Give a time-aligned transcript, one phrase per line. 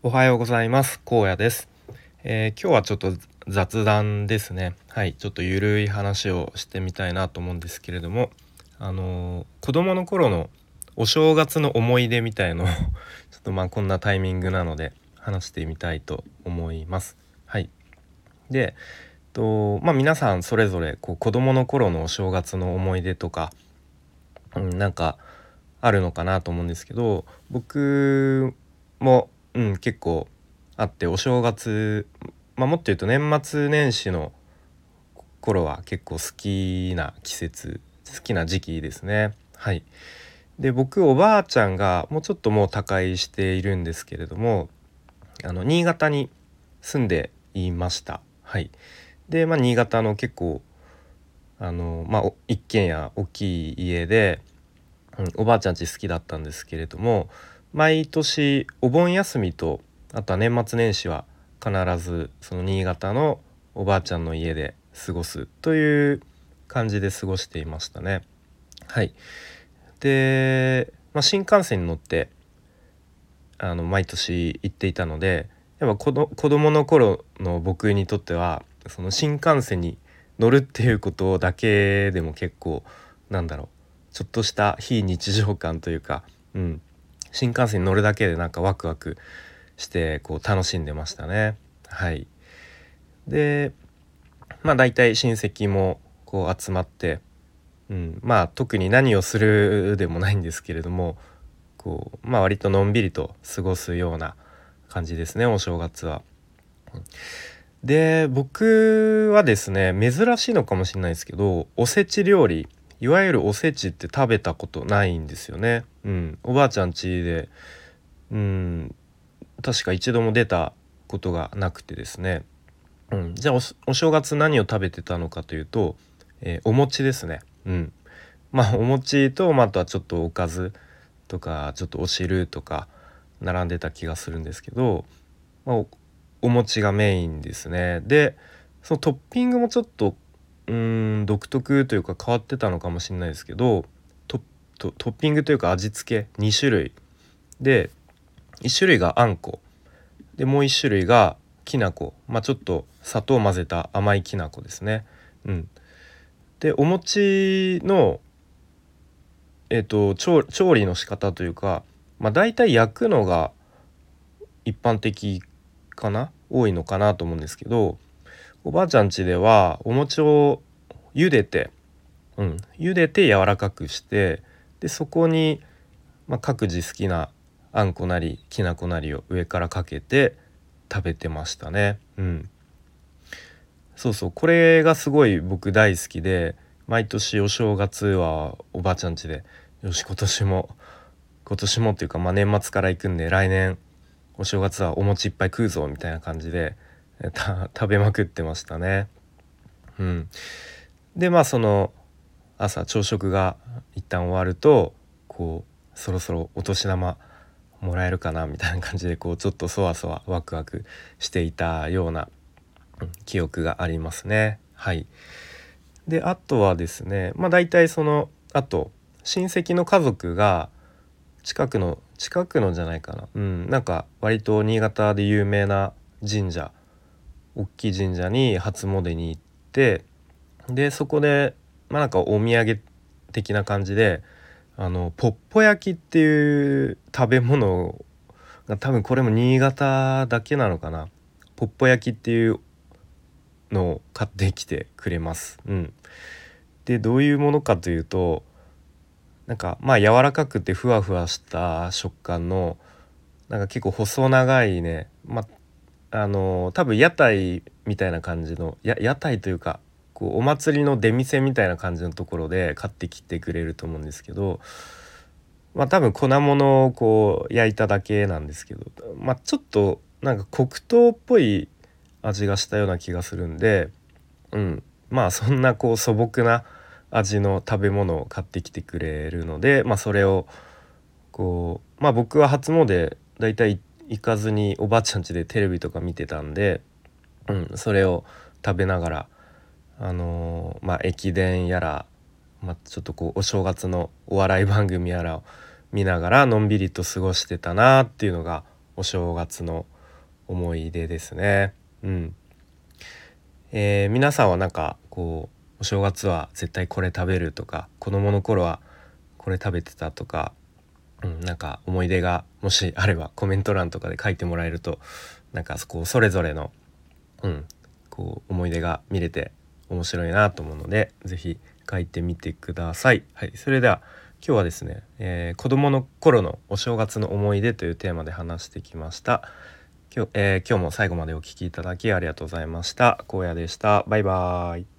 [0.00, 1.00] おはようございます。
[1.04, 1.68] 荒野です、
[2.22, 3.14] えー、今日はちょっと
[3.48, 4.76] 雑談ですね。
[4.90, 5.14] はい。
[5.14, 8.30] ちょっとゆるい話をしてみたいなと思うんですけれども
[8.78, 10.50] あのー、子供の頃の
[10.94, 12.74] お正月の思い出みたいのを ちょ
[13.38, 17.16] っとまあこんなタイミングなので話してみたいと思います。
[17.44, 17.68] はい。
[18.50, 18.76] で
[19.32, 23.52] とまあ皆さんそれぞれこう子供の頃のお正月の思い出とか、
[24.54, 25.18] うん、なんか
[25.80, 28.54] あるのかなと思うんですけど僕
[29.00, 30.28] もうん、結構
[30.76, 32.06] あってお正月、
[32.54, 34.30] まあ、もっと言うと年末年始の
[35.40, 37.80] 頃は結構好きな季節
[38.14, 39.34] 好きな時期ですね。
[39.56, 39.82] はい、
[40.60, 44.68] で僕おばあちゃんがもうちょっともう他界しているんですけれども
[45.42, 46.30] あの新潟に
[46.80, 48.20] 住んでいました。
[48.44, 48.70] はい、
[49.28, 50.62] で、まあ、新潟の結構
[51.58, 54.40] あの、まあ、一軒家大きい家で、
[55.18, 57.28] うん、おばあちゃんち好きだったんですけれども
[57.72, 59.80] 毎年お盆休みと
[60.12, 61.24] あとは年末年始は
[61.62, 63.40] 必ずその新潟の
[63.74, 64.74] おばあちゃんの家で
[65.06, 66.22] 過ごすという
[66.66, 68.22] 感じで過ごしていましたね。
[68.86, 69.14] はい
[70.00, 72.30] で、まあ、新幹線に乗って
[73.58, 79.98] あの毎年行っていたのでやっぱ子ど子供の頃の僕にとってはその新幹線に
[80.38, 82.82] 乗るっていうことだけでも結構
[83.30, 86.22] なんだろうちょっとした非日常感というか、
[86.54, 86.80] うん、
[87.32, 89.16] 新幹線に乗るだけでなんかワクワク
[89.76, 91.56] してこう楽しんでましたね。
[91.86, 92.26] はい
[93.26, 93.72] で
[94.62, 97.20] まあ大体親戚もこう集まって、
[97.90, 101.16] うん、まあ特に何をするでもないんですけれども
[101.76, 104.34] こうまあ割とのんびりと過ごすような
[104.88, 106.22] 感じですねお正月は。
[107.84, 112.68] で僕はですね珍しいのかもしれないですけどおせち料理
[113.00, 115.84] いわゆるおせちって食べたことないんですよね。
[116.04, 117.48] うん、おばあちゃん家で、
[118.30, 118.94] うん、
[119.62, 120.72] 確か一度も出た
[121.06, 122.44] ことがなくてですね。
[123.10, 125.96] うん、じゃあお正月何を食べてたのかというと、
[126.40, 127.40] えー、お餅ですね。
[127.66, 127.92] うん、
[128.52, 130.72] まあお餅と、まあ、あとはちょっとおかず
[131.28, 132.88] とかちょっとお汁とか
[133.40, 135.04] 並んでた気がするんですけど、
[135.64, 135.86] まあ、お
[136.42, 138.00] お餅がメインですね。
[138.04, 138.36] で
[138.82, 140.16] そのトッピングもちょっと
[140.68, 143.84] うん独特というか変わってたのかもしれないですけど
[144.26, 144.40] ト
[144.90, 146.92] ッピングというか味付け2種類。
[147.60, 147.90] で
[148.60, 149.60] 1種類があんこ。
[150.36, 155.04] でもう1種類がきな粉まあちょっと砂糖を混ぜた甘いきな粉ですね。
[155.44, 155.68] うん、
[156.60, 158.20] でお餅の
[159.70, 161.82] えーと、調調理の仕方というか、
[162.18, 163.50] まあ、大体焼くのが
[164.64, 165.42] 一般的
[165.90, 166.30] かな？
[166.50, 167.98] 多いのかなと思うんですけど
[168.68, 170.60] おばあちゃん家ではお餅を
[171.14, 171.70] 茹でて、
[172.36, 174.42] うん、茹でて柔らかくして
[174.80, 175.62] でそこに、
[176.26, 177.30] まあ、各自好きな
[177.72, 180.36] あんこなりきなこなりを上からかけて
[180.92, 181.98] 食べてましたね。
[182.18, 182.50] うん、
[183.96, 186.54] そうそうこれがすごい僕大好きで
[186.86, 189.44] 毎年お正月はおばあちゃん家で
[189.82, 190.68] よし今年も
[191.46, 193.78] 今年もっていうか、まあ、年末から行くんで来年
[194.36, 196.76] お正月はお餅いっぱい食うぞみたいな感じで
[197.74, 199.08] 食べまくってましたね。
[199.98, 200.28] うん、
[201.16, 201.92] でまあその
[202.56, 203.56] 朝朝食が
[203.94, 204.94] 一旦終わると
[205.26, 207.18] こうそろそろお年玉
[207.80, 210.84] もらえるかなみたいな感じでこうちょっとそわそわワクワク
[211.18, 212.28] していたような、
[213.26, 214.58] 記憶がありますね。
[214.74, 215.06] はい、
[216.06, 218.90] であとはですねまあ大体そのあと
[219.24, 220.68] 親戚の家族が
[221.42, 225.92] 近くの近くのじゃないかなうんなんか割と新潟で有名な
[226.28, 226.72] 神社
[227.58, 229.40] 大きい神社に初詣に行っ
[229.72, 230.04] て
[230.68, 231.54] でそこで
[231.88, 232.80] まあなんかお土産
[233.32, 234.22] 的な感じで
[234.76, 237.96] あのポッポ焼きっていう食べ物
[238.68, 241.08] が多分これも新潟だけなのかな
[241.56, 242.60] ポッポ焼きっていう
[243.72, 245.58] のを買ってきてくれます。
[245.66, 245.92] うん、
[246.84, 248.44] でどういうものかというと
[249.48, 252.76] なんかまあ柔らかくてふわふわした食感の
[253.48, 255.46] なんか結構細長いね、まあ、
[256.10, 259.80] あの多分屋台みたいな感じのや屋台というか
[260.14, 264.60] こうお祭りの出店みたいな感じのところで買ってきてくれると思うんですけど
[265.74, 271.68] まあ多分粉物をこう焼いただけなんですけどまあちょっとなんか黒糖っぽい
[272.22, 273.90] 味がしたような気がするんで
[274.52, 276.64] うんまあそんなこう素朴な
[277.10, 280.46] 味の食べ物を買ってきてくれるのでまあそれを
[281.32, 283.78] こうまあ僕は初詣だいたい
[284.08, 286.80] 行かずにおばあちゃん家でテレビとか見てたんで、
[287.48, 288.24] うん、それを
[288.64, 289.26] 食べながら
[290.00, 292.06] あのー、まあ駅伝やら、
[292.62, 295.42] まあ、ちょっとこうお正月のお笑い番組やらを
[295.92, 298.62] 見ながらのんびりと過ごしてたなっていうのが
[298.96, 299.86] お正月の
[300.46, 301.74] 思い出ですね。
[302.02, 302.34] うん。
[303.72, 308.80] えー、皆さんはなんかこうお正月は絶対これ食べるとか子供の頃は
[309.36, 310.52] これ食べてたとか、
[311.22, 314.98] うん、なんか思い出がもしあればコメント欄とかで書いてもらえると
[315.52, 316.70] なんかこうそれぞれの、
[317.42, 317.64] うん、
[318.10, 319.52] こう思い出が見れて
[319.88, 321.58] 面白いなと思うので是非
[321.90, 323.24] 書いてみてください。
[323.32, 324.02] はい、それでは
[324.46, 329.42] 今日はですね、えー、子供の頃のお正月の思い出というテーマで話してきました。
[330.14, 333.24] 今日,、えー、今日も最後までお聴きいただきありがとうございました。
[333.28, 334.04] 荒野でした。
[334.06, 334.97] バイバーイ。